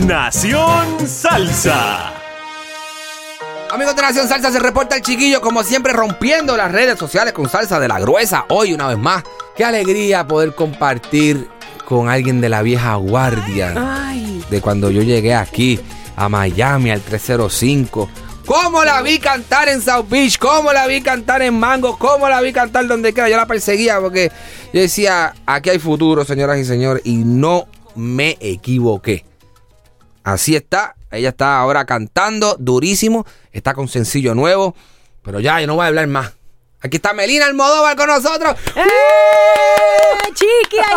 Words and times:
Nación 0.00 1.08
Salsa. 1.08 2.12
Amigos 3.70 3.94
de 3.94 4.02
Nación 4.02 4.28
Salsa, 4.28 4.50
se 4.50 4.58
reporta 4.58 4.96
el 4.96 5.02
chiquillo, 5.02 5.40
como 5.40 5.62
siempre, 5.62 5.92
rompiendo 5.92 6.56
las 6.56 6.72
redes 6.72 6.98
sociales 6.98 7.32
con 7.32 7.48
salsa 7.48 7.78
de 7.78 7.86
la 7.86 8.00
gruesa. 8.00 8.44
Hoy, 8.48 8.74
una 8.74 8.88
vez 8.88 8.98
más, 8.98 9.22
qué 9.56 9.64
alegría 9.64 10.26
poder 10.26 10.54
compartir 10.54 11.48
con 11.86 12.08
alguien 12.08 12.40
de 12.40 12.48
la 12.48 12.62
vieja 12.62 12.96
guardia. 12.96 14.12
De 14.50 14.60
cuando 14.60 14.90
yo 14.90 15.00
llegué 15.02 15.34
aquí, 15.34 15.80
a 16.16 16.28
Miami, 16.28 16.90
al 16.90 17.00
305. 17.00 18.10
¿Cómo 18.44 18.84
la 18.84 19.00
vi 19.00 19.20
cantar 19.20 19.68
en 19.68 19.80
South 19.80 20.06
Beach? 20.10 20.38
¿Cómo 20.38 20.72
la 20.72 20.86
vi 20.86 21.00
cantar 21.02 21.40
en 21.40 21.58
Mango? 21.58 21.96
¿Cómo 21.98 22.28
la 22.28 22.40
vi 22.40 22.52
cantar 22.52 22.86
donde 22.88 23.12
quiera? 23.12 23.30
Yo 23.30 23.36
la 23.36 23.46
perseguía 23.46 24.00
porque 24.00 24.30
yo 24.72 24.80
decía, 24.80 25.34
aquí 25.46 25.70
hay 25.70 25.78
futuro, 25.78 26.24
señoras 26.24 26.58
y 26.58 26.64
señores, 26.64 27.02
y 27.06 27.14
no 27.14 27.66
me 27.94 28.36
equivoqué. 28.40 29.24
Así 30.24 30.56
está. 30.56 30.96
Ella 31.10 31.28
está 31.28 31.58
ahora 31.58 31.84
cantando 31.84 32.56
durísimo. 32.58 33.24
Está 33.52 33.74
con 33.74 33.86
sencillo 33.88 34.34
nuevo. 34.34 34.74
Pero 35.22 35.38
ya, 35.38 35.60
yo 35.60 35.66
no 35.66 35.76
voy 35.76 35.84
a 35.84 35.88
hablar 35.88 36.06
más. 36.08 36.32
Aquí 36.80 36.96
está 36.96 37.12
Melina 37.14 37.46
Almodóvar 37.46 37.96
con 37.96 38.08
nosotros. 38.08 38.56
¡Eh! 38.76 40.32
Chiqui, 40.34 40.76
I 40.76 40.94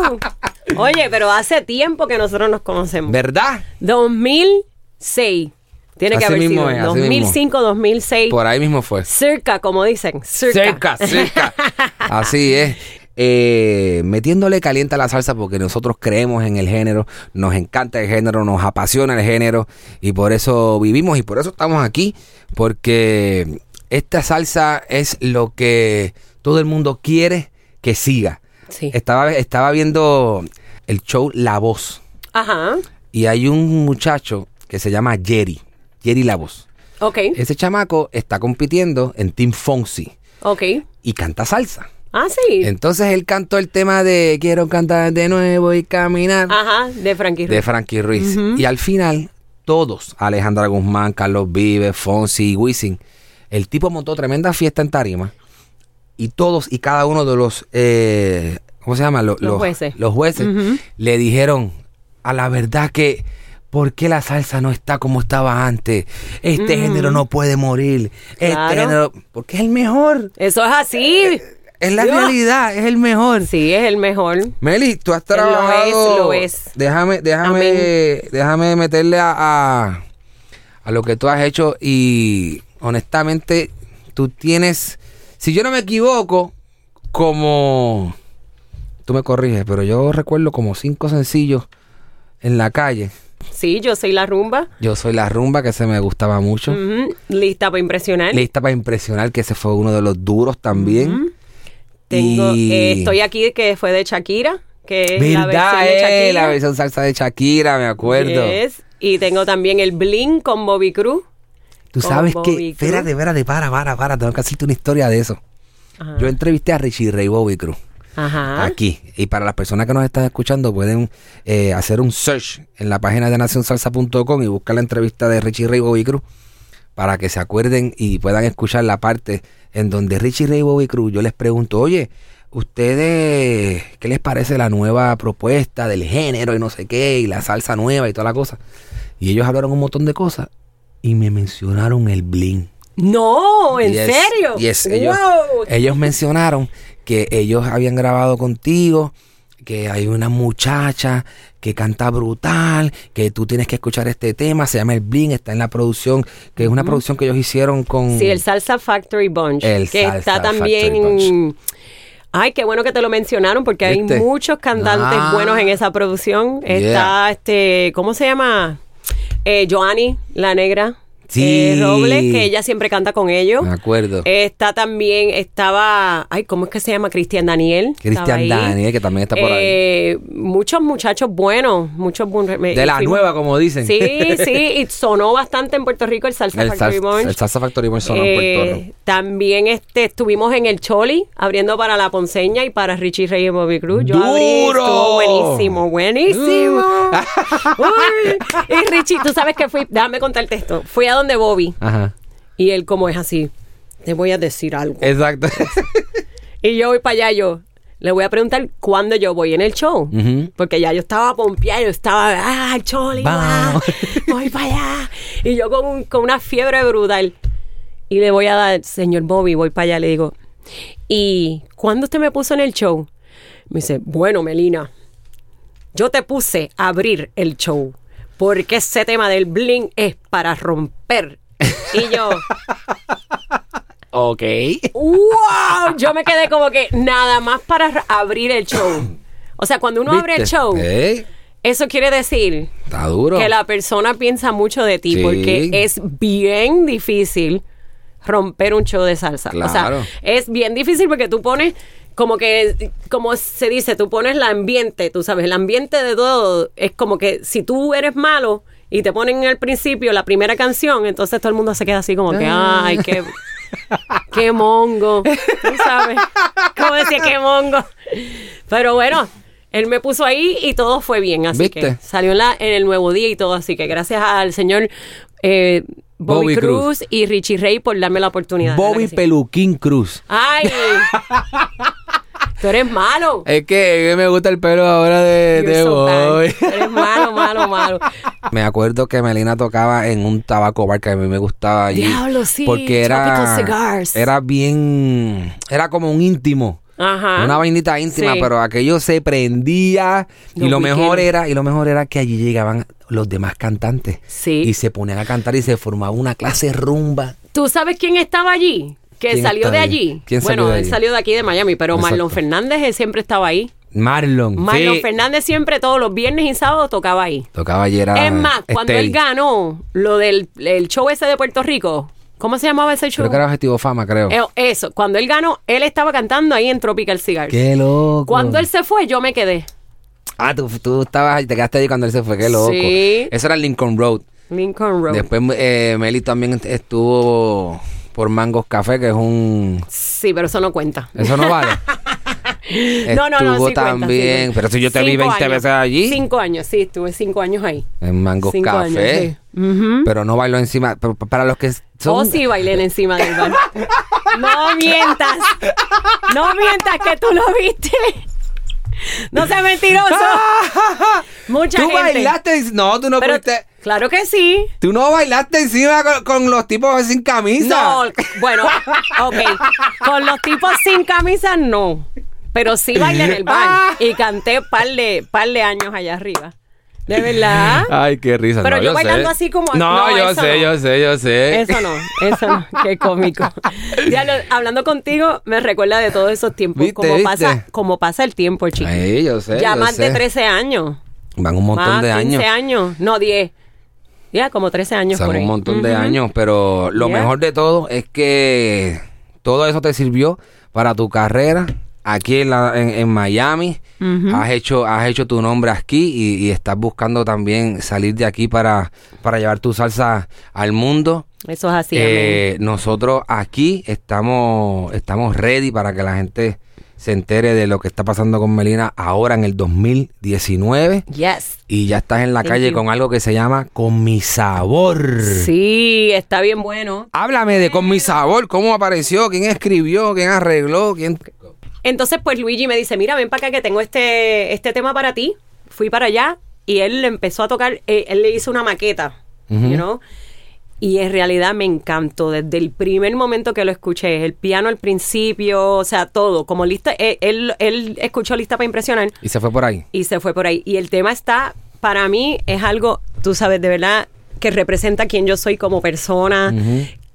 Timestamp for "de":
44.02-44.38, 45.12-45.28, 46.88-47.14, 47.46-47.56, 57.24-57.36, 99.92-100.02, 103.92-104.02, 105.84-105.96, 107.02-107.12, 115.08-115.18, 123.30-123.38, 125.28-125.40, 140.04-140.14, 182.60-182.86, 244.84-244.98, 249.02-249.16, 256.02-256.16, 285.22-285.62, 285.62-285.82, 309.70-309.78, 310.74-310.78, 311.12-311.18, 311.34-311.42, 321.26-321.36, 374.88-375.24, 375.48-375.62, 377.06-377.22, 386.00-386.10, 390.02-390.10, 392.02-392.12, 395.82-395.94, 397.38-397.52, 408.14-408.24, 417.54-417.68, 427.58-427.70, 453.60-453.68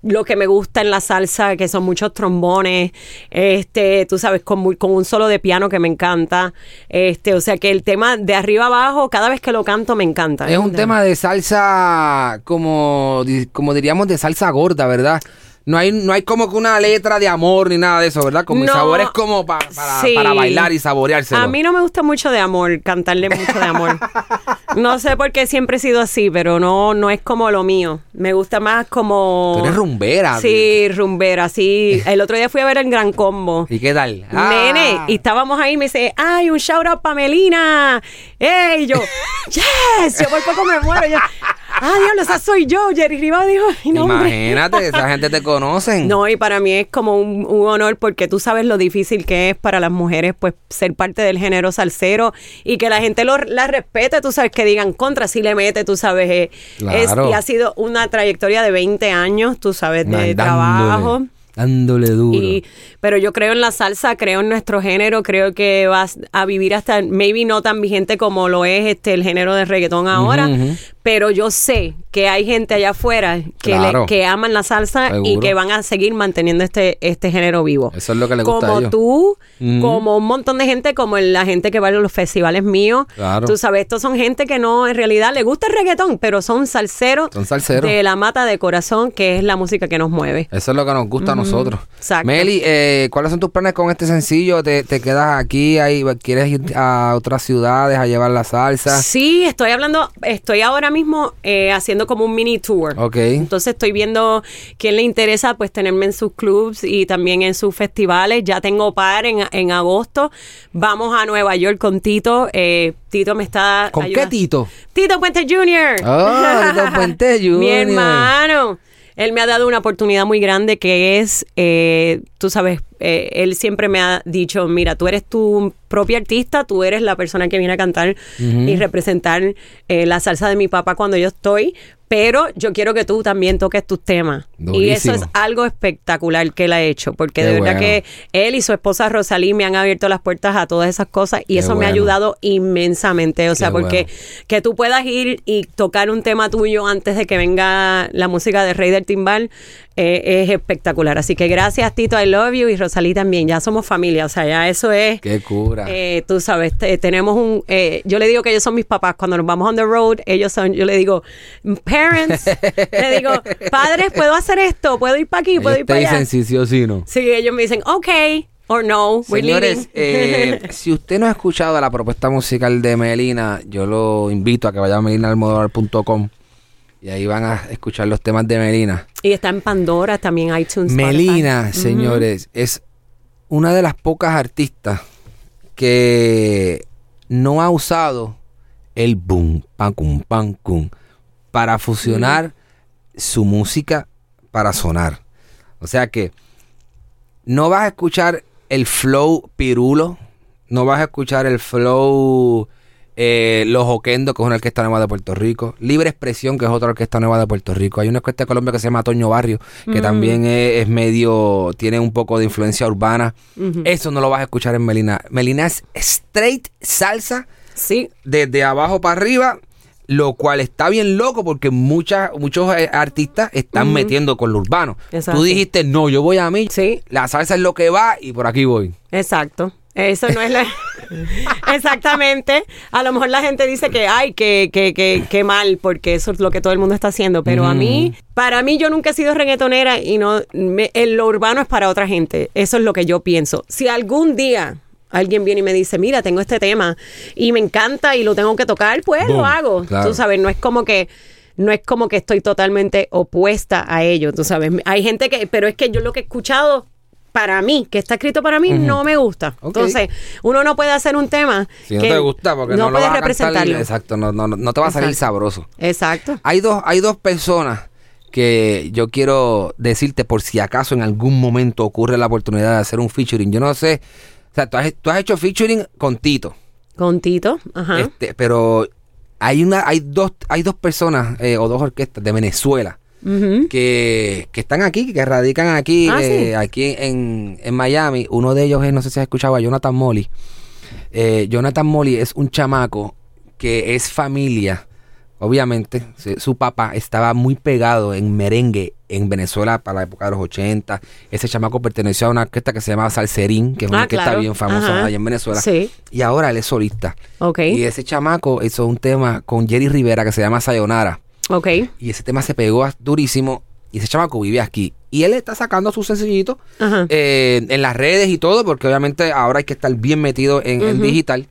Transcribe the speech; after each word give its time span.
Lo 0.04 0.26
que 0.26 0.36
me 0.36 0.48
gusta 0.48 0.82
en 0.82 0.92
la 0.92 1.00
salsa, 1.00 1.56
que 1.56 1.68
son 1.70 1.84
muchos 1.84 2.14
trombones, 2.14 2.92
este, 3.32 4.06
tú 4.06 4.20
sabes, 4.20 4.44
con, 4.44 4.60
muy- 4.60 4.76
con 4.76 4.92
un 4.92 5.06
solo 5.06 5.28
de 5.28 5.40
piano 5.40 5.70
que 5.70 5.80
me 5.80 5.88
encanta. 5.88 6.54
Este, 6.90 7.34
o 7.34 7.40
sea 7.42 7.58
que 7.58 7.72
el 7.72 7.84
tema 7.84 8.18
de 8.18 8.36
arriba 8.36 8.66
abajo, 8.66 9.10
cada 9.10 9.30
vez 9.30 9.40
que 9.42 9.52
lo 9.54 9.64
canto, 9.64 9.96
me 9.96 10.04
encanta. 10.04 10.50
Es 10.50 10.58
un 10.58 10.74
tema 10.74 11.02
de 11.02 11.16
salsa, 11.16 12.42
como, 12.44 13.24
como 13.54 13.74
diríamos, 13.74 14.08
de 14.08 14.18
salsa 14.18 14.50
gorda, 14.52 14.88
¿verdad? 14.88 15.22
No 15.66 15.78
hay, 15.78 15.94
no 15.94 16.12
hay 16.12 16.24
como 16.24 16.50
que 16.50 16.58
una 16.58 16.78
letra 16.82 17.20
de 17.20 17.30
amor 17.30 17.70
ni 17.70 17.78
nada 17.78 18.02
de 18.02 18.08
eso, 18.08 18.22
¿verdad? 18.26 18.44
Con 18.44 18.60
mi 18.60 18.66
No. 18.66 18.74
sabor 18.74 19.00
es 19.00 19.10
como 19.12 19.46
pa- 19.46 19.60
para, 19.74 20.02
Sí. 20.02 20.14
para 20.14 20.34
bailar 20.34 20.74
y 20.74 20.80
saboreárselo. 20.80 21.40
A 21.42 21.48
mí 21.48 21.64
no 21.64 21.72
me 21.72 21.80
gusta 21.80 22.04
mucho 22.04 22.30
de 22.32 22.40
amor, 22.40 22.82
cantarle 22.84 23.30
mucho 23.30 23.58
de 23.58 23.64
amor. 23.66 23.98
No 24.76 25.00
sé 25.00 25.16
por 25.18 25.32
qué 25.32 25.46
siempre 25.48 25.78
he 25.78 25.80
sido 25.80 26.02
así, 26.02 26.30
pero 26.30 26.60
no, 26.60 26.94
no 26.94 27.10
es 27.10 27.22
como 27.22 27.52
lo 27.52 27.64
mío. 27.64 28.00
Me 28.14 28.34
gusta 28.34 28.60
más 28.60 28.88
como... 28.88 29.56
Tú 29.58 29.66
eres 29.66 29.76
rumbera. 29.76 30.40
Sí, 30.40 30.88
rumbera, 30.90 31.50
sí. 31.50 32.02
El 32.08 32.22
otro 32.22 32.36
día 32.38 32.50
fui 32.50 32.62
a 32.62 32.66
ver 32.66 32.78
el 32.78 32.90
Gran 32.90 33.12
Combo. 33.14 33.68
¿Y 33.70 33.80
qué 33.80 33.94
tal? 33.94 34.26
Nene, 34.32 34.98
Ah. 35.00 35.06
y 35.08 35.16
estábamos 35.16 35.60
ahí 35.60 35.74
y 35.74 35.78
me 35.78 35.86
dice, 35.86 36.14
ay, 36.18 36.50
un 36.50 36.58
shout 36.58 36.86
out 36.88 37.02
para 37.02 37.16
Melina. 37.16 38.02
¡Ey! 38.40 38.84
Y 38.84 38.88
yo, 38.88 38.98
yes, 39.48 40.20
yo 40.20 40.30
por 40.30 40.44
poco 40.44 40.66
me 40.66 40.80
muero. 40.82 41.08
Yo, 41.08 41.18
ah, 41.82 41.94
diablo, 42.04 42.22
esa 42.22 42.40
soy 42.40 42.66
yo. 42.66 42.80
Jerry 42.96 43.18
Rivas 43.18 43.48
dijo, 43.48 43.66
mi 43.86 43.92
nombre. 43.92 44.18
Imagínate, 44.52 44.88
esa 44.88 45.10
gente 45.10 45.30
te 45.30 45.42
conocen. 45.44 46.08
No, 46.08 46.28
y 46.28 46.38
para 46.38 46.60
mí 46.60 46.72
es 46.74 46.88
como 46.90 47.18
un, 47.20 47.46
un 47.46 47.68
honor 47.68 47.98
porque 47.98 48.28
tú 48.28 48.40
sabes 48.40 48.66
lo 48.66 48.78
difícil 48.78 49.26
que 49.26 49.50
es 49.52 49.56
para 49.58 49.80
las 49.80 49.92
mujeres 49.92 50.34
pues 50.38 50.54
ser 50.70 50.94
parte 50.94 51.22
del 51.22 51.38
género 51.38 51.72
salsero 51.72 52.34
y 52.64 52.78
que 52.78 52.90
la 52.90 53.00
gente 53.02 53.24
lo, 53.26 53.38
la 53.38 53.68
respete, 53.68 54.22
tú 54.22 54.32
sabes, 54.32 54.52
que 54.52 54.66
digan 54.66 54.94
contra, 54.94 55.28
si 55.28 55.42
le 55.42 55.56
mete, 55.56 55.84
tú 55.84 55.98
sabes. 55.98 56.30
eh, 56.30 56.52
es- 56.92 57.08
Claro. 57.14 57.30
y 57.30 57.34
ha 57.34 57.42
sido 57.42 57.74
una 57.76 58.08
trayectoria 58.08 58.62
de 58.62 58.72
20 58.72 59.12
años, 59.12 59.60
tú 59.60 59.74
sabes, 59.74 60.10
de 60.10 60.36
trabajo. 60.36 61.24
Dándole 61.56 62.08
duro. 62.10 62.36
Y, 62.42 62.66
pero 63.00 63.16
yo 63.18 63.32
creo 63.32 63.52
en 63.54 63.62
la 63.62 63.70
salsa, 63.70 64.16
creo 64.16 64.40
en 64.40 64.50
nuestro 64.50 64.82
género, 64.82 65.22
creo 65.22 65.54
que 65.54 65.86
vas 65.88 66.18
a 66.32 66.46
vivir 66.48 66.74
hasta, 66.74 67.04
maybe 67.04 67.46
no 67.46 67.62
tan 67.62 67.80
vigente 67.80 68.18
como 68.18 68.50
lo 68.50 68.66
es 68.66 68.88
este 68.88 69.14
el 69.14 69.22
género 69.22 69.54
de 69.54 69.66
reggaetón 69.66 70.08
ahora, 70.08 70.50
pero 71.04 71.30
yo 71.32 71.52
sé 71.52 71.94
que 72.12 72.30
hay 72.30 72.46
gente 72.46 72.74
allá 72.74 72.92
afuera 72.92 73.42
que, 73.62 73.78
le- 73.78 74.06
que 74.08 74.26
aman 74.26 74.54
la 74.54 74.64
salsa 74.64 75.12
y 75.24 75.40
que 75.40 75.54
van 75.54 75.70
a 75.72 75.84
seguir 75.84 76.14
manteniendo 76.14 76.64
este, 76.64 76.98
este 77.02 77.30
género 77.32 77.64
vivo. 77.64 77.92
Eso 77.96 78.14
es 78.14 78.20
lo 78.20 78.28
que 78.30 78.36
le 78.38 78.44
gusta 78.44 78.66
a 78.66 78.70
Como 78.70 78.80
ellos. 78.80 78.92
tú, 78.92 79.38
como 79.82 80.18
un 80.18 80.26
montón 80.26 80.58
de 80.58 80.66
gente, 80.66 80.94
como 80.94 81.18
la 81.18 81.46
gente 81.46 81.72
que 81.72 81.80
va 81.80 81.90
a 81.90 81.92
los 81.92 82.12
festivales 82.12 82.64
míos. 82.64 83.06
Claro. 83.16 83.46
Tú 83.48 83.58
sabes, 83.58 83.82
estos 83.82 84.02
son 84.02 84.16
gente 84.16 84.46
que 84.46 84.60
no, 84.60 84.88
en 84.88 84.96
realidad 84.96 85.34
le 85.34 85.44
gusta 85.44 85.68
el 85.68 85.74
reggaetón, 85.74 86.18
pero 86.18 86.42
son 86.42 86.68
salseros, 86.68 87.30
Son 87.34 87.46
salseros. 87.46 87.90
de 87.90 88.02
la 88.04 88.16
mata 88.16 88.46
de 88.46 88.58
corazón, 88.58 89.12
que 89.12 89.38
es 89.38 89.44
la 89.44 89.56
música 89.56 89.88
que 89.88 89.98
nos 89.98 90.10
mueve. 90.10 90.48
Eso 90.52 90.72
es 90.72 90.78
lo 90.78 90.86
que 90.86 90.94
nos 90.94 91.08
gusta 91.08 91.34
a 91.34 91.36
nosotros. 91.36 91.80
exacto. 91.98 92.28
Meli, 92.28 92.62
eh, 92.64 93.10
¿cuáles 93.12 93.32
son 93.32 93.40
tus 93.40 93.50
planes 93.52 93.74
con 93.74 93.90
este 93.92 94.06
sencillo? 94.08 94.64
¿Te, 94.64 94.84
te 94.84 95.02
quedas 95.02 95.40
aquí? 95.40 95.80
Ahí, 95.80 96.04
¿Quieres 96.22 96.48
ir 96.50 96.62
a 96.76 97.14
otras 97.16 97.42
ciudades 97.44 97.98
a 97.98 98.06
llevar 98.08 98.32
la 98.32 98.44
salsa? 98.44 99.02
Sí, 99.02 99.44
estoy 99.44 99.72
hablando, 99.72 100.10
estoy 100.22 100.62
ahora 100.62 100.92
mismo 100.94 101.34
eh, 101.44 101.72
haciendo 101.72 102.08
como 102.08 102.24
un 102.24 102.34
mini 102.34 102.60
tour. 102.60 102.98
Ok. 102.98 103.18
Entonces 103.18 103.74
estoy 103.74 103.92
viendo 103.92 104.44
quién 104.78 104.96
le 104.96 105.02
interesa 105.02 105.56
pues 105.56 105.72
tenerme 105.72 106.06
en 106.06 106.14
sus 106.14 106.32
clubs 106.34 106.84
y 106.86 107.06
también 107.06 107.42
en 107.42 107.54
sus 107.54 107.76
festivales. 107.76 108.44
Ya 108.46 108.62
tengo 108.62 108.94
par 108.94 109.26
en, 109.26 109.40
en 109.52 109.72
agosto. 109.72 110.32
Vamos 110.72 111.14
a 111.20 111.26
Nueva 111.26 111.56
York 111.58 111.78
con 111.78 112.00
Tito. 112.00 112.48
Eh, 112.54 112.94
Tito 113.10 113.36
me 113.36 113.44
está 113.44 113.90
¿Con 113.92 114.06
qué. 114.06 114.28
Tito? 114.28 114.70
Tito 114.94 115.20
Puente 115.20 115.46
Jr. 115.50 115.98
Ah, 116.04 116.72
Tito 116.74 116.94
Puente 116.94 117.40
Jr.. 117.40 117.52
Mi 117.60 117.70
hermano. 117.70 118.80
Él 119.16 119.34
me 119.34 119.42
ha 119.42 119.46
dado 119.46 119.68
una 119.68 119.80
oportunidad 119.80 120.26
muy 120.26 120.40
grande 120.40 120.78
que 120.78 121.20
es, 121.20 121.46
eh, 121.56 122.22
tú 122.38 122.50
sabes, 122.50 122.82
eh, 123.00 123.30
él 123.34 123.56
siempre 123.56 123.90
me 123.90 124.00
ha 124.00 124.22
dicho, 124.26 124.68
mira, 124.68 124.96
tú 124.96 125.08
eres 125.08 125.24
tu 125.24 125.74
propia 125.88 126.18
artista, 126.18 126.64
tú 126.64 126.84
eres 126.84 127.02
la 127.02 127.16
persona 127.16 127.48
que 127.48 127.58
viene 127.58 127.74
a 127.74 127.78
cantar 127.78 128.16
y 128.40 128.76
representar 128.78 129.56
eh, 129.88 130.06
la 130.06 130.20
salsa 130.20 130.50
de 130.50 130.56
mi 130.56 130.68
papá 130.68 130.96
cuando 130.96 131.18
yo 131.18 131.28
estoy, 131.28 131.76
pero 132.14 132.46
yo 132.56 132.74
quiero 132.74 132.94
que 132.94 133.06
tú 133.06 133.24
también 133.24 133.58
toques 133.58 133.88
tus 133.88 134.00
temas. 134.00 134.46
Y 134.60 134.90
eso 134.90 135.12
es 135.14 135.24
algo 135.34 135.66
espectacular 135.66 136.54
que 136.54 136.66
él 136.66 136.74
ha 136.74 136.80
hecho, 136.80 137.14
porque 137.14 137.42
Qué 137.42 137.48
de 137.48 137.54
verdad 137.54 137.74
bueno. 137.74 137.80
que 137.80 138.04
él 138.34 138.54
y 138.54 138.62
su 138.62 138.72
esposa 138.72 139.10
Rosalí 139.10 139.56
me 139.56 139.66
han 139.66 139.76
abierto 139.76 140.08
las 140.08 140.22
puertas 140.22 140.56
a 140.56 140.68
todas 140.68 140.88
esas 140.88 141.08
cosas 141.08 141.42
y 141.48 141.56
Qué 141.56 141.60
eso 141.62 141.76
me 141.76 141.88
ha 141.88 141.90
ayudado 141.90 142.38
inmensamente. 142.42 143.50
O 143.50 143.56
sea, 143.56 143.70
Qué 143.70 143.72
porque 143.72 144.04
bueno. 144.04 144.46
que 144.46 144.62
tú 144.62 144.76
puedas 144.76 145.04
ir 145.08 145.42
y 145.46 145.64
tocar 145.64 146.12
un 146.12 146.22
tema 146.22 146.52
tuyo 146.52 146.86
antes 146.86 147.18
de 147.18 147.26
que 147.26 147.36
venga 147.36 148.08
la 148.12 148.28
música 148.28 148.64
de 148.64 148.76
Rey 148.76 148.92
del 148.92 149.08
Timbal 149.08 149.50
eh, 149.96 150.44
es 150.44 150.50
espectacular. 150.50 151.18
Así 151.18 151.36
que 151.36 151.48
gracias, 151.48 151.94
Tito, 151.94 152.20
I 152.22 152.26
love 152.26 152.54
you 152.54 152.68
y 152.70 152.76
Rosalí 152.76 153.14
también. 153.14 153.48
Ya 153.48 153.60
somos 153.60 153.86
familia, 153.86 154.26
o 154.26 154.30
sea, 154.30 154.46
ya 154.48 154.68
eso 154.70 154.92
es. 154.92 155.22
Qué 155.22 155.40
cura. 155.42 155.86
eh, 155.88 156.24
tú 156.28 156.40
sabes, 156.40 156.78
te- 156.78 156.98
tenemos 156.98 157.36
un. 157.36 157.64
eh, 157.68 158.02
yo 158.06 158.20
le 158.20 158.28
digo 158.28 158.42
que 158.44 158.50
ellos 158.52 158.64
son 158.64 158.76
mis 158.76 158.86
papás. 158.86 159.16
Cuando 159.16 159.38
nos 159.38 159.46
vamos 159.46 159.70
on 159.70 159.76
the 159.76 159.84
road, 159.84 160.18
ellos 160.26 160.52
son. 160.52 160.74
Yo 160.74 160.86
le 160.86 160.98
digo, 160.98 161.24
parents. 161.84 162.46
le 162.92 163.18
digo, 163.18 163.32
padres, 163.72 164.12
¿puedo 164.16 164.34
hacer 164.34 164.60
esto? 164.60 164.98
¿Puedo 165.00 165.16
ir 165.18 165.28
para 165.28 165.42
aquí? 165.42 165.60
¿Puedo 165.60 165.76
Ellos 165.76 165.80
ir 165.82 165.86
te 165.86 165.94
para 165.94 166.00
allá? 166.00 166.20
dicen 166.20 166.26
sí, 166.26 166.44
sí 166.44 166.58
o 166.58 166.66
sí 166.66 166.88
no. 166.88 167.04
Sí, 167.06 167.32
ellos 167.32 167.54
me 167.54 167.62
dicen, 167.64 167.82
ok, 167.86 168.08
or 168.68 168.84
no, 168.84 169.18
we're 169.30 169.42
Señores, 169.46 169.90
eh, 169.94 170.60
si 170.72 170.92
usted 170.92 171.20
no 171.20 171.28
ha 171.28 171.32
escuchado 171.32 171.80
la 171.80 171.92
propuesta 171.92 172.30
musical 172.30 172.82
de 172.82 172.98
Melina, 172.98 173.62
yo 173.68 173.86
lo 173.86 174.32
invito 174.32 174.68
a 174.68 174.72
que 174.74 174.80
vaya 174.80 174.96
a 174.96 175.02
melinaalmodovar.com 175.02 176.30
y 177.04 177.10
ahí 177.10 177.28
van 177.28 177.44
a 177.44 177.56
escuchar 177.70 178.08
los 178.08 178.22
temas 178.22 178.48
de 178.48 178.58
Melina. 178.58 179.06
y 179.22 179.34
está 179.34 179.50
en 179.50 179.60
Pandora, 179.60 180.18
también 180.18 180.58
iTunes. 180.58 180.90
Spotify. 180.90 181.18
Melina, 181.18 181.74
señores, 181.74 182.50
es 182.54 182.82
una 183.50 183.74
de 183.74 183.82
las 183.82 183.94
pocas 183.94 184.34
artistas 184.34 185.02
que 185.76 186.88
no 187.28 187.62
ha 187.62 187.70
usado 187.70 188.38
el 188.96 189.18
boom, 189.18 189.66
pam, 189.76 189.92
cum, 189.92 190.22
pam, 190.22 190.54
cum, 190.54 190.90
para 191.52 191.78
fusionar 191.78 192.54
su 193.18 193.44
música 193.44 194.08
para 194.52 194.72
sonar. 194.72 195.24
O 195.80 195.88
sea 195.88 196.08
que 196.08 196.32
no 197.44 197.68
vas 197.68 197.82
a 197.82 197.88
escuchar 197.88 198.46
el 198.70 198.86
flow 198.86 199.50
pirulo, 199.58 200.18
no 200.70 200.86
vas 200.86 201.02
a 201.02 201.04
escuchar 201.04 201.48
el 201.48 201.60
flow 201.60 202.70
eh, 203.16 203.64
Los 203.68 203.86
Oquendo, 203.88 204.34
que 204.34 204.42
es 204.42 204.46
una 204.46 204.56
orquesta 204.56 204.82
nueva 204.84 205.00
de 205.00 205.08
Puerto 205.08 205.34
Rico, 205.36 205.76
Libre 205.80 206.10
Expresión, 206.10 206.58
que 206.58 206.66
es 206.66 206.72
otra 206.72 206.90
orquesta 206.90 207.20
nueva 207.20 207.40
de 207.40 207.48
Puerto 207.48 207.74
Rico. 207.74 208.02
Hay 208.02 208.08
una 208.10 208.20
orquesta 208.20 208.44
de 208.44 208.48
Colombia 208.48 208.72
que 208.72 208.80
se 208.80 208.86
llama 208.88 209.04
Toño 209.04 209.30
Barrio, 209.30 209.60
que 209.92 210.02
también 210.02 210.46
es, 210.46 210.82
es 210.84 210.88
medio, 210.88 211.72
tiene 211.78 212.00
un 212.00 212.12
poco 212.12 212.38
de 212.38 212.46
influencia 212.46 212.88
urbana. 212.88 213.34
Eso 213.86 214.12
no 214.12 214.22
lo 214.22 214.30
vas 214.30 214.40
a 214.42 214.44
escuchar 214.44 214.76
en 214.76 214.86
Melina. 214.86 215.22
Melina 215.30 215.66
es 215.66 215.84
straight 215.94 216.68
salsa 216.82 217.48
Sí, 217.76 218.10
desde 218.24 218.64
abajo 218.64 219.02
para 219.02 219.20
arriba, 219.20 219.58
lo 220.06 220.34
cual 220.34 220.60
está 220.60 220.90
bien 220.90 221.18
loco 221.18 221.44
porque 221.44 221.72
muchas, 221.72 222.30
muchos 222.38 222.76
eh, 222.78 222.90
artistas 222.94 223.50
están 223.54 223.92
metiendo 223.94 224.38
con 224.38 224.54
lo 224.54 224.60
urbano. 224.60 224.96
Exacto. 225.12 225.40
Tú 225.40 225.44
dijiste, 225.46 225.84
no, 225.84 226.08
yo 226.10 226.22
voy 226.22 226.38
a 226.38 226.52
mí, 226.52 226.68
Sí. 226.70 227.02
la 227.10 227.28
salsa 227.28 227.56
es 227.56 227.62
lo 227.62 227.74
que 227.74 227.90
va 227.90 228.18
y 228.22 228.32
por 228.32 228.46
aquí 228.46 228.66
voy. 228.66 228.94
Exacto. 229.12 229.72
Eso 229.96 230.28
no 230.30 230.42
es 230.42 230.50
la... 230.52 230.66
Exactamente. 231.74 232.64
A 232.92 233.04
lo 233.04 233.14
mejor 233.14 233.30
la 233.30 233.42
gente 233.42 233.68
dice 233.68 233.90
que, 233.90 234.08
ay, 234.08 234.34
que, 234.34 234.70
que, 234.74 234.94
que, 234.94 235.24
que 235.30 235.44
mal, 235.44 235.78
porque 235.82 236.16
eso 236.16 236.32
es 236.32 236.40
lo 236.40 236.52
que 236.52 236.62
todo 236.62 236.74
el 236.74 236.80
mundo 236.80 236.96
está 236.96 237.10
haciendo. 237.10 237.44
Pero 237.44 237.66
a 237.66 237.74
mí, 237.74 238.14
para 238.34 238.62
mí, 238.64 238.78
yo 238.78 238.90
nunca 238.90 239.12
he 239.12 239.14
sido 239.14 239.34
reggaetonera 239.34 240.00
y 240.00 240.18
no... 240.18 240.42
me- 240.54 240.92
el- 240.94 241.14
lo 241.16 241.28
urbano 241.28 241.62
es 241.62 241.68
para 241.68 241.90
otra 241.90 242.08
gente. 242.08 242.50
Eso 242.56 242.78
es 242.78 242.84
lo 242.84 242.94
que 242.94 243.06
yo 243.06 243.22
pienso. 243.22 243.64
Si 243.68 243.88
algún 243.88 244.36
día... 244.36 244.78
Alguien 245.10 245.46
viene 245.46 245.60
y 245.60 245.64
me 245.64 245.74
dice, 245.74 246.00
mira, 246.00 246.24
tengo 246.24 246.42
este 246.42 246.58
tema 246.60 246.98
y 247.36 247.52
me 247.52 247.60
encanta 247.60 248.16
y 248.16 248.24
lo 248.24 248.34
tengo 248.34 248.56
que 248.56 248.66
tocar, 248.66 249.02
pues 249.06 249.28
Boom. 249.28 249.38
lo 249.38 249.46
hago. 249.46 249.86
Claro. 249.86 250.08
Tú 250.10 250.16
sabes, 250.16 250.40
no 250.40 250.50
es 250.50 250.58
como 250.58 250.86
que 250.86 251.08
no 251.56 251.72
es 251.72 251.82
como 251.86 252.08
que 252.08 252.18
estoy 252.18 252.42
totalmente 252.42 253.10
opuesta 253.12 253.86
a 253.88 254.04
ello, 254.04 254.34
tú 254.34 254.44
sabes. 254.44 254.72
Hay 254.86 255.04
gente 255.04 255.30
que, 255.30 255.46
pero 255.46 255.68
es 255.68 255.76
que 255.76 255.92
yo 255.92 256.02
lo 256.02 256.14
que 256.14 256.22
he 256.22 256.24
escuchado 256.24 256.88
para 257.34 257.62
mí, 257.64 257.88
que 257.90 257.98
está 257.98 258.14
escrito 258.14 258.42
para 258.44 258.60
mí, 258.60 258.70
no 258.70 259.04
me 259.04 259.18
gusta. 259.18 259.56
Entonces, 259.62 260.08
uno 260.44 260.64
no 260.64 260.76
puede 260.76 260.92
hacer 260.92 261.16
un 261.18 261.28
tema 261.28 261.68
Si 261.88 261.96
no 261.96 262.02
que 262.02 262.10
te 262.10 262.20
gusta, 262.20 262.56
porque 262.56 262.76
no, 262.76 262.86
lo 262.86 262.92
puedes 262.92 263.10
vas 263.10 263.18
a 263.18 263.22
cantar, 263.22 263.30
representarlo. 263.30 263.78
exacto, 263.80 264.16
no, 264.18 264.32
no, 264.32 264.48
no 264.48 264.72
te 264.72 264.80
va 264.80 264.88
a 264.88 264.92
salir 264.92 265.10
Exacto. 265.10 265.26
sabroso. 265.34 265.68
Exacto. 265.80 266.40
Hay 266.44 266.62
dos, 266.62 266.82
hay 266.86 267.00
dos 267.02 267.18
personas 267.18 267.90
que 268.32 268.90
yo 268.94 269.10
quiero 269.10 269.74
decirte 269.80 270.26
por 270.26 270.44
si 270.44 270.60
acaso 270.60 270.94
en 270.94 271.02
algún 271.02 271.42
momento 271.42 271.84
ocurre 271.86 272.18
la 272.18 272.28
oportunidad 272.28 272.74
de 272.76 272.78
hacer 272.78 273.00
un 273.00 273.10
featuring. 273.10 273.52
Yo 273.52 273.60
no 273.60 273.74
sé, 273.74 274.00
o 274.52 274.56
sea, 274.56 274.68
tú 274.68 274.78
has, 274.78 274.94
tú 275.02 275.10
has 275.10 275.18
hecho 275.18 275.36
featuring 275.36 275.86
con 275.98 276.18
Tito, 276.18 276.56
Con 276.96 277.20
Tito, 277.20 277.60
ajá. 277.74 278.00
este, 278.00 278.36
pero 278.36 278.88
hay 279.40 279.64
una, 279.64 279.88
hay 279.88 280.02
dos, 280.02 280.34
hay 280.50 280.62
dos 280.62 280.76
personas 280.76 281.40
eh, 281.42 281.58
o 281.58 281.68
dos 281.68 281.82
orquestas 281.82 282.24
de 282.24 282.32
Venezuela 282.32 283.00
Que, 283.70 284.48
que 284.52 284.62
están 284.62 284.82
aquí, 284.82 285.14
que 285.14 285.24
radican 285.26 285.68
aquí, 285.76 286.10
Ah, 286.10 286.20
eh, 286.22 286.48
sí. 286.50 286.54
aquí 286.54 286.96
en, 286.98 287.58
en 287.64 287.74
Miami. 287.74 288.28
Uno 288.30 288.54
de 288.54 288.64
ellos 288.64 288.84
es, 288.84 288.92
no 288.94 289.02
sé 289.02 289.10
si 289.10 289.20
has 289.20 289.24
escuchado 289.24 289.56
a 289.56 289.60
Jonathan 289.60 289.96
Molly. 289.96 290.30
Eh, 291.12 291.48
Jonathan 291.50 291.86
Molly 291.86 292.16
es 292.18 292.34
un 292.36 292.50
chamaco 292.50 293.16
que 293.58 293.96
es 293.96 294.12
familia. 294.12 294.88
Obviamente, 295.40 296.02
su 296.38 296.56
papá 296.56 296.92
estaba 296.94 297.34
muy 297.34 297.56
pegado 297.56 298.14
en 298.14 298.34
merengue 298.38 298.94
en 299.10 299.28
Venezuela 299.28 299.80
para 299.84 299.98
la 299.98 300.04
época 300.04 300.26
de 300.26 300.32
los 300.32 300.40
80. 300.40 301.02
Ese 301.32 301.50
chamaco 301.50 301.82
perteneció 301.82 302.28
a 302.28 302.30
una 302.30 302.44
orquesta 302.44 302.72
que 302.72 302.80
se 302.80 302.92
llamaba 302.92 303.10
Salserín, 303.10 303.76
que 303.76 303.86
es 303.86 303.92
una 303.92 304.00
Ah, 304.00 304.04
orquesta 304.04 304.24
claro. 304.24 304.40
bien 304.40 304.56
famosa 304.56 304.88
Ajá. 305.00 305.06
allá 305.06 305.16
en 305.18 305.26
Venezuela. 305.26 305.60
Sí. 305.60 305.92
Y 306.12 306.22
ahora 306.22 306.50
él 306.50 306.58
es 306.58 306.66
solista. 306.66 307.18
Ok. 307.40 307.60
Y 307.60 307.84
ese 307.84 308.06
chamaco 308.06 308.64
hizo 308.64 308.86
un 308.88 308.96
tema 308.96 309.42
con 309.42 309.68
Jerry 309.68 309.90
Rivera 309.90 310.24
que 310.24 310.32
se 310.32 310.40
llama 310.40 310.62
Sayonara. 310.62 311.20
Ok. 311.50 311.68
Y 312.00 312.10
ese 312.10 312.24
tema 312.24 312.42
se 312.42 312.54
pegó 312.54 312.88
durísimo. 313.00 313.64
Y 313.92 314.00
ese 314.00 314.08
chamaco 314.08 314.40
vive 314.40 314.60
aquí. 314.60 314.94
Y 315.12 315.24
él 315.24 315.34
está 315.34 315.54
sacando 315.54 315.92
sus 315.92 316.08
sencillitos 316.08 316.58
eh, 317.10 317.64
en 317.70 317.82
las 317.84 317.96
redes 317.96 318.28
y 318.30 318.40
todo, 318.40 318.66
porque 318.66 318.88
obviamente 318.88 319.32
ahora 319.32 319.60
hay 319.60 319.66
que 319.66 319.74
estar 319.74 319.94
bien 319.94 320.20
metido 320.20 320.64
en, 320.64 320.82
en 320.82 321.00
digital. 321.00 321.48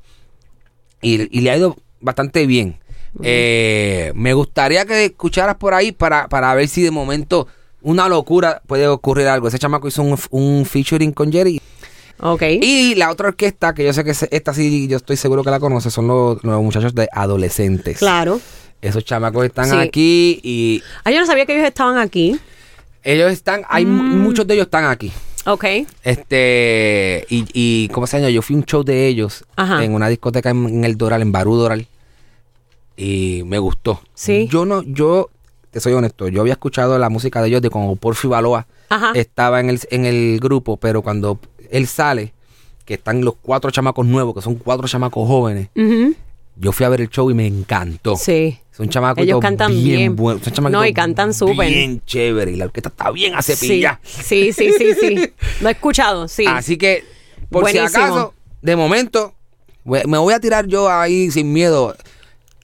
Y, 1.01 1.29
y 1.37 1.43
le 1.43 1.51
ha 1.53 1.57
ido 1.57 1.77
bastante 2.01 2.47
bien. 2.47 2.81
Eh, 3.23 4.11
me 4.17 4.35
gustaría 4.35 4.85
que 4.87 5.05
escucharas 5.05 5.55
por 5.55 5.73
ahí 5.73 5.93
para, 5.93 6.29
para 6.29 6.53
ver 6.55 6.67
si 6.67 6.83
de 6.83 6.91
momento 6.91 7.47
una 7.81 8.09
locura 8.09 8.61
puede 8.67 8.89
ocurrir 8.89 9.29
algo. 9.29 9.47
Ese 9.47 9.61
chamaco 9.61 9.87
hizo 9.87 10.03
un, 10.03 10.19
un 10.31 10.67
featuring 10.67 11.13
con 11.13 11.31
Jerry. 11.31 11.61
Ok. 12.19 12.43
Y 12.61 12.97
la 12.97 13.11
otra 13.11 13.29
orquesta, 13.29 13.73
que 13.73 13.85
yo 13.85 13.93
sé 13.93 14.03
que 14.03 14.11
esta 14.11 14.53
sí, 14.55 14.89
yo 14.89 14.97
estoy 14.97 15.17
seguro 15.17 15.45
que 15.45 15.51
la 15.51 15.61
conoce, 15.61 15.91
son 15.91 16.09
los, 16.09 16.43
los 16.43 16.63
muchachos 16.63 16.95
de 16.95 17.09
adolescentes. 17.13 17.99
Claro. 17.99 18.41
Esos 18.83 19.05
chamacos 19.05 19.47
están 19.47 19.71
Sí. 19.71 19.77
aquí 19.77 20.41
y 20.43 20.83
Ah, 21.05 21.11
yo 21.11 21.21
no 21.21 21.27
sabía 21.27 21.47
que 21.47 21.55
ellos 21.55 21.67
estaban 21.67 21.97
aquí. 21.99 22.39
ellos 23.05 23.33
están, 23.33 23.63
hay 23.69 23.87
Mm. 23.87 24.19
muchos 24.23 24.47
de 24.47 24.55
ellos 24.55 24.67
están 24.67 24.85
aquí. 24.85 25.11
Ok. 25.47 25.65
Este, 26.05 27.27
y, 27.31 27.45
y 27.53 27.89
¿cómo 27.89 28.07
se 28.07 28.19
llama? 28.19 28.31
Yo 28.31 28.43
fui 28.43 28.55
a 28.55 28.59
un 28.59 28.65
show 28.65 28.85
de 28.85 29.07
ellos 29.09 29.45
Ajá. 29.57 29.83
en 29.83 29.95
una 29.95 30.09
discoteca 30.09 30.51
en, 30.51 30.67
en 30.69 30.85
el 30.85 30.97
Doral, 30.97 31.23
en 31.23 31.33
Barú 31.33 31.57
Doral. 31.57 31.87
Y 32.97 33.43
me 33.47 33.59
gustó. 33.59 34.01
Sí. 34.15 34.49
Yo 34.51 34.65
no, 34.67 34.83
yo 34.83 35.31
te 35.71 35.81
soy 35.81 35.95
honesto, 35.95 36.29
yo 36.29 36.43
había 36.43 36.53
escuchado 36.53 36.99
la 36.99 37.09
música 37.09 37.41
de 37.41 37.49
ellos 37.49 37.63
de 37.63 37.71
cuando 37.71 37.97
Porfi 37.97 38.29
Baloa 38.29 38.67
Ajá. 38.91 39.13
estaba 39.15 39.59
en 39.61 39.71
el, 39.71 39.81
en 39.91 40.05
el 40.05 40.39
grupo, 40.39 40.77
pero 40.77 41.01
cuando 41.03 41.39
él 41.71 41.87
sale, 41.87 42.35
que 42.85 42.95
están 42.95 43.25
los 43.25 43.35
cuatro 43.41 43.71
chamacos 43.71 44.05
nuevos, 44.07 44.35
que 44.35 44.43
son 44.43 44.57
cuatro 44.57 44.87
chamacos 44.87 45.27
jóvenes, 45.27 45.69
yo 46.57 46.73
fui 46.73 46.85
a 46.85 46.89
ver 46.91 47.01
el 47.01 47.09
show 47.09 47.31
y 47.31 47.35
me 47.35 47.47
encantó. 47.47 48.17
Sí. 48.17 48.59
Son 48.77 48.89
chamacos 48.89 49.23
Ellos 49.23 49.39
cantan 49.41 49.71
bien. 49.73 50.17
buenos. 50.17 50.43
Son 50.45 50.73
No, 50.73 50.85
y 50.85 50.95
cantan 50.95 51.35
súper. 51.35 51.69
Bien 51.69 52.01
chévere. 52.07 52.53
Y 52.53 52.57
la 52.57 52.65
orquesta 52.67 52.89
está 52.89 53.11
bien 53.11 53.35
a 53.35 53.43
Sí. 53.43 53.55
sí, 53.55 54.53
sí, 54.53 54.53
sí, 54.53 54.95
sí. 54.99 55.33
Lo 55.61 55.69
he 55.69 55.73
escuchado, 55.73 56.27
sí. 56.27 56.47
Así 56.49 56.79
que, 56.79 57.05
por 57.51 57.63
Buenísimo. 57.63 57.89
si 57.91 57.97
acaso, 57.97 58.35
de 58.63 58.77
momento, 58.77 59.35
me 59.85 60.17
voy 60.19 60.33
a 60.33 60.41
tirar 60.41 60.67
yo 60.67 60.91
ahí 60.91 61.31
sin 61.31 61.53
miedo. 61.53 61.95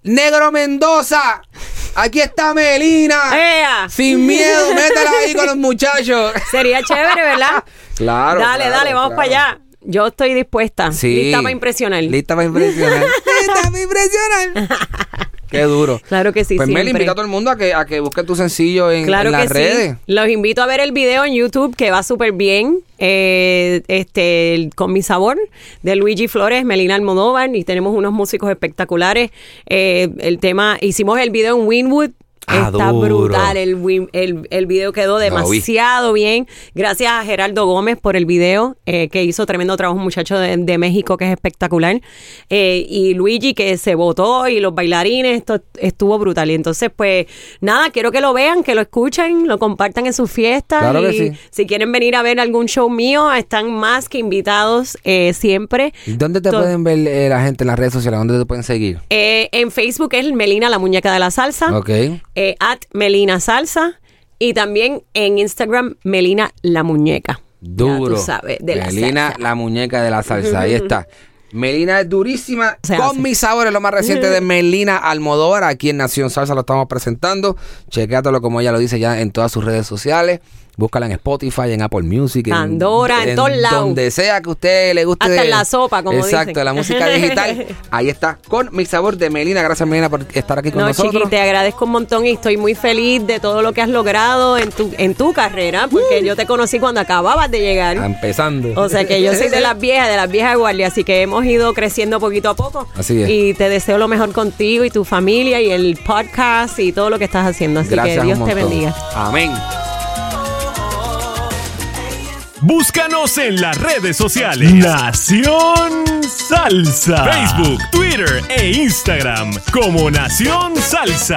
Negro 0.02 0.50
Mendoza, 0.50 1.42
aquí 1.94 2.20
está 2.20 2.54
Melina. 2.54 3.20
¡Ea! 3.34 3.88
Sin 3.90 4.24
miedo, 4.24 4.68
métela 4.74 5.10
ahí 5.22 5.34
con 5.34 5.44
los 5.46 5.56
muchachos. 5.56 6.32
Sería 6.50 6.82
chévere, 6.82 7.22
¿verdad? 7.22 7.64
Claro. 7.96 8.38
dale, 8.38 8.64
claro, 8.66 8.76
dale, 8.76 8.94
vamos 8.94 9.14
claro. 9.14 9.16
para 9.16 9.28
allá. 9.50 9.60
Yo 9.80 10.06
estoy 10.06 10.32
dispuesta. 10.32 10.92
Sí. 10.92 11.24
Lista 11.24 11.38
para 11.38 11.50
impresionar. 11.50 12.02
Lista 12.04 12.36
para 12.36 12.46
impresionar. 12.46 13.02
Lista 13.02 13.70
para 13.70 13.82
impresionar. 13.82 15.27
Qué 15.50 15.62
duro. 15.62 16.00
Claro 16.08 16.32
que 16.32 16.44
sí, 16.44 16.56
Pues 16.56 16.66
siempre. 16.68 16.90
invita 16.90 17.12
a 17.12 17.14
todo 17.14 17.24
el 17.24 17.30
mundo 17.30 17.50
a 17.50 17.56
que, 17.56 17.74
a 17.74 17.84
que 17.86 18.00
busque 18.00 18.22
tu 18.22 18.34
sencillo 18.36 18.90
en, 18.90 19.04
Claro 19.06 19.28
en 19.30 19.32
las 19.32 19.48
que 19.48 19.54
redes. 19.54 19.90
sí. 19.92 19.96
Los 20.06 20.28
invito 20.28 20.62
a 20.62 20.66
ver 20.66 20.80
el 20.80 20.92
video 20.92 21.24
en 21.24 21.34
YouTube 21.34 21.74
que 21.76 21.90
va 21.90 22.02
súper 22.02 22.32
bien. 22.32 22.80
eh, 23.00 23.82
este 23.88 24.70
con 24.74 24.92
mi 24.92 25.02
sabor 25.02 25.38
de 25.82 25.94
Luigi 25.96 26.26
Flores, 26.28 26.64
Melina 26.64 26.96
Almodóvar 26.96 27.54
y 27.54 27.62
tenemos 27.64 27.94
unos 27.94 28.12
músicos 28.12 28.50
espectaculares. 28.50 29.30
Eh, 29.68 30.08
el 30.18 30.38
tema 30.40 30.78
hicimos 30.80 31.18
el 31.20 31.30
video 31.30 31.56
en 31.60 31.66
Winwood. 31.66 32.10
Ah, 32.50 32.70
Está 32.72 32.90
duro. 32.92 33.18
brutal, 33.20 33.56
el, 33.56 34.08
el, 34.12 34.46
el 34.50 34.66
video 34.66 34.92
quedó 34.92 35.18
demasiado 35.18 36.12
bien. 36.12 36.46
Gracias 36.74 37.12
a 37.12 37.24
Gerardo 37.24 37.66
Gómez 37.66 37.98
por 38.00 38.16
el 38.16 38.24
video, 38.26 38.76
eh, 38.86 39.08
que 39.08 39.22
hizo 39.24 39.44
tremendo 39.46 39.76
trabajo, 39.76 39.96
un 39.98 40.04
muchacho 40.04 40.38
de, 40.38 40.56
de 40.56 40.78
México 40.78 41.16
que 41.16 41.26
es 41.26 41.32
espectacular. 41.32 42.00
Eh, 42.50 42.86
y 42.88 43.14
Luigi 43.14 43.54
que 43.54 43.76
se 43.76 43.94
votó 43.94 44.48
y 44.48 44.60
los 44.60 44.74
bailarines, 44.74 45.36
esto 45.38 45.60
estuvo 45.78 46.18
brutal. 46.18 46.50
Y 46.50 46.54
entonces, 46.54 46.90
pues 46.94 47.26
nada, 47.60 47.90
quiero 47.90 48.10
que 48.12 48.20
lo 48.20 48.32
vean, 48.32 48.62
que 48.62 48.74
lo 48.74 48.80
escuchen, 48.80 49.46
lo 49.46 49.58
compartan 49.58 50.06
en 50.06 50.12
sus 50.12 50.30
fiestas. 50.30 50.80
Claro 50.80 51.02
que 51.02 51.12
sí. 51.12 51.32
si 51.50 51.66
quieren 51.66 51.92
venir 51.92 52.16
a 52.16 52.22
ver 52.22 52.40
algún 52.40 52.66
show 52.66 52.88
mío, 52.88 53.32
están 53.32 53.70
más 53.70 54.08
que 54.08 54.18
invitados 54.18 54.96
eh, 55.04 55.32
siempre. 55.34 55.92
¿Dónde 56.06 56.40
te 56.40 56.50
To- 56.50 56.58
pueden 56.60 56.84
ver 56.84 56.98
eh, 57.06 57.28
la 57.28 57.42
gente 57.42 57.64
en 57.64 57.68
las 57.68 57.78
redes 57.78 57.92
sociales? 57.92 58.18
¿Dónde 58.20 58.38
te 58.38 58.46
pueden 58.46 58.64
seguir? 58.64 58.98
Eh, 59.10 59.48
en 59.52 59.70
Facebook 59.70 60.10
es 60.12 60.32
Melina, 60.32 60.68
la 60.68 60.78
muñeca 60.78 61.12
de 61.12 61.18
la 61.18 61.30
salsa. 61.30 61.76
Ok. 61.76 61.90
Eh, 62.38 62.54
at 62.60 62.78
Melina 62.92 63.40
Salsa 63.40 63.98
y 64.38 64.54
también 64.54 65.02
en 65.12 65.38
Instagram 65.38 65.96
Melina 66.04 66.52
la 66.62 66.84
Muñeca. 66.84 67.40
Duro. 67.60 68.14
Ya 68.14 68.20
tú 68.20 68.24
sabes, 68.24 68.58
de 68.60 68.76
la 68.76 68.86
Melina, 68.86 69.26
salsa. 69.28 69.42
la 69.42 69.54
muñeca 69.56 70.02
de 70.02 70.10
la 70.12 70.22
salsa. 70.22 70.60
Ahí 70.60 70.74
está. 70.74 71.08
Melina 71.50 72.00
es 72.00 72.08
durísima. 72.08 72.78
Se 72.84 72.96
con 72.96 73.06
hace. 73.06 73.18
mis 73.18 73.38
sabores, 73.38 73.72
lo 73.72 73.80
más 73.80 73.92
reciente 73.92 74.30
de 74.30 74.40
Melina 74.40 74.96
Almodóvar. 74.96 75.64
Aquí 75.64 75.90
en 75.90 75.96
Nación 75.96 76.30
Salsa 76.30 76.54
lo 76.54 76.60
estamos 76.60 76.86
presentando. 76.86 77.56
Chequéatelo 77.90 78.40
como 78.40 78.60
ella 78.60 78.70
lo 78.70 78.78
dice 78.78 79.00
ya 79.00 79.20
en 79.20 79.32
todas 79.32 79.50
sus 79.50 79.64
redes 79.64 79.86
sociales. 79.86 80.40
Búscala 80.78 81.06
en 81.06 81.12
Spotify, 81.12 81.72
en 81.72 81.82
Apple 81.82 82.02
Music, 82.02 82.46
en 82.46 82.52
Pandora, 82.52 83.24
en 83.24 83.34
todos 83.34 83.50
lados. 83.56 83.80
Donde 83.80 84.12
sea 84.12 84.40
que 84.40 84.48
a 84.48 84.52
usted 84.52 84.94
le 84.94 85.04
guste. 85.04 85.26
Hasta 85.26 85.42
en 85.42 85.50
la 85.50 85.64
sopa, 85.64 86.04
como 86.04 86.16
Exacto, 86.20 86.50
dicen. 86.50 86.64
la 86.64 86.72
música 86.72 87.08
digital. 87.08 87.66
Ahí 87.90 88.08
está. 88.08 88.38
Con 88.46 88.68
mi 88.70 88.86
sabor 88.86 89.16
de 89.16 89.28
Melina. 89.28 89.60
Gracias, 89.60 89.88
Melina, 89.88 90.08
por 90.08 90.24
estar 90.32 90.56
aquí 90.56 90.70
con 90.70 90.82
No, 90.82 90.86
nosotros. 90.86 91.12
Chiqui, 91.14 91.28
te 91.30 91.40
agradezco 91.40 91.84
un 91.84 91.90
montón 91.90 92.24
y 92.26 92.30
estoy 92.30 92.56
muy 92.56 92.76
feliz 92.76 93.26
de 93.26 93.40
todo 93.40 93.60
lo 93.60 93.72
que 93.72 93.82
has 93.82 93.88
logrado 93.88 94.56
en 94.56 94.70
tu, 94.70 94.92
en 94.96 95.16
tu 95.16 95.32
carrera, 95.32 95.88
porque 95.90 96.22
yo 96.24 96.36
te 96.36 96.46
conocí 96.46 96.78
cuando 96.78 97.00
acababas 97.00 97.50
de 97.50 97.58
llegar. 97.58 97.96
Está 97.96 98.06
empezando. 98.06 98.80
O 98.80 98.88
sea 98.88 99.04
que 99.04 99.20
yo 99.20 99.34
soy 99.34 99.48
de 99.48 99.60
las 99.60 99.76
viejas, 99.80 100.08
de 100.08 100.14
las 100.16 100.30
viejas 100.30 100.56
guardias, 100.56 100.92
así 100.92 101.02
que 101.02 101.22
hemos 101.22 101.44
ido 101.44 101.74
creciendo 101.74 102.20
poquito 102.20 102.50
a 102.50 102.54
poco. 102.54 102.86
Así 102.96 103.20
es. 103.20 103.28
Y 103.28 103.54
te 103.54 103.68
deseo 103.68 103.98
lo 103.98 104.06
mejor 104.06 104.32
contigo 104.32 104.84
y 104.84 104.90
tu 104.90 105.04
familia 105.04 105.60
y 105.60 105.72
el 105.72 105.96
podcast 106.06 106.78
y 106.78 106.92
todo 106.92 107.10
lo 107.10 107.18
que 107.18 107.24
estás 107.24 107.48
haciendo. 107.48 107.80
Así 107.80 107.90
Gracias 107.90 108.18
que 108.18 108.22
Dios 108.22 108.44
te 108.44 108.54
bendiga. 108.54 108.94
Amén. 109.16 109.50
Búscanos 112.60 113.38
en 113.38 113.60
las 113.60 113.76
redes 113.78 114.16
sociales. 114.16 114.72
Nación 114.74 116.04
Salsa. 116.22 117.24
Facebook, 117.24 117.80
Twitter 117.90 118.42
e 118.48 118.70
Instagram 118.72 119.52
como 119.72 120.10
Nación 120.10 120.74
Salsa. 120.76 121.36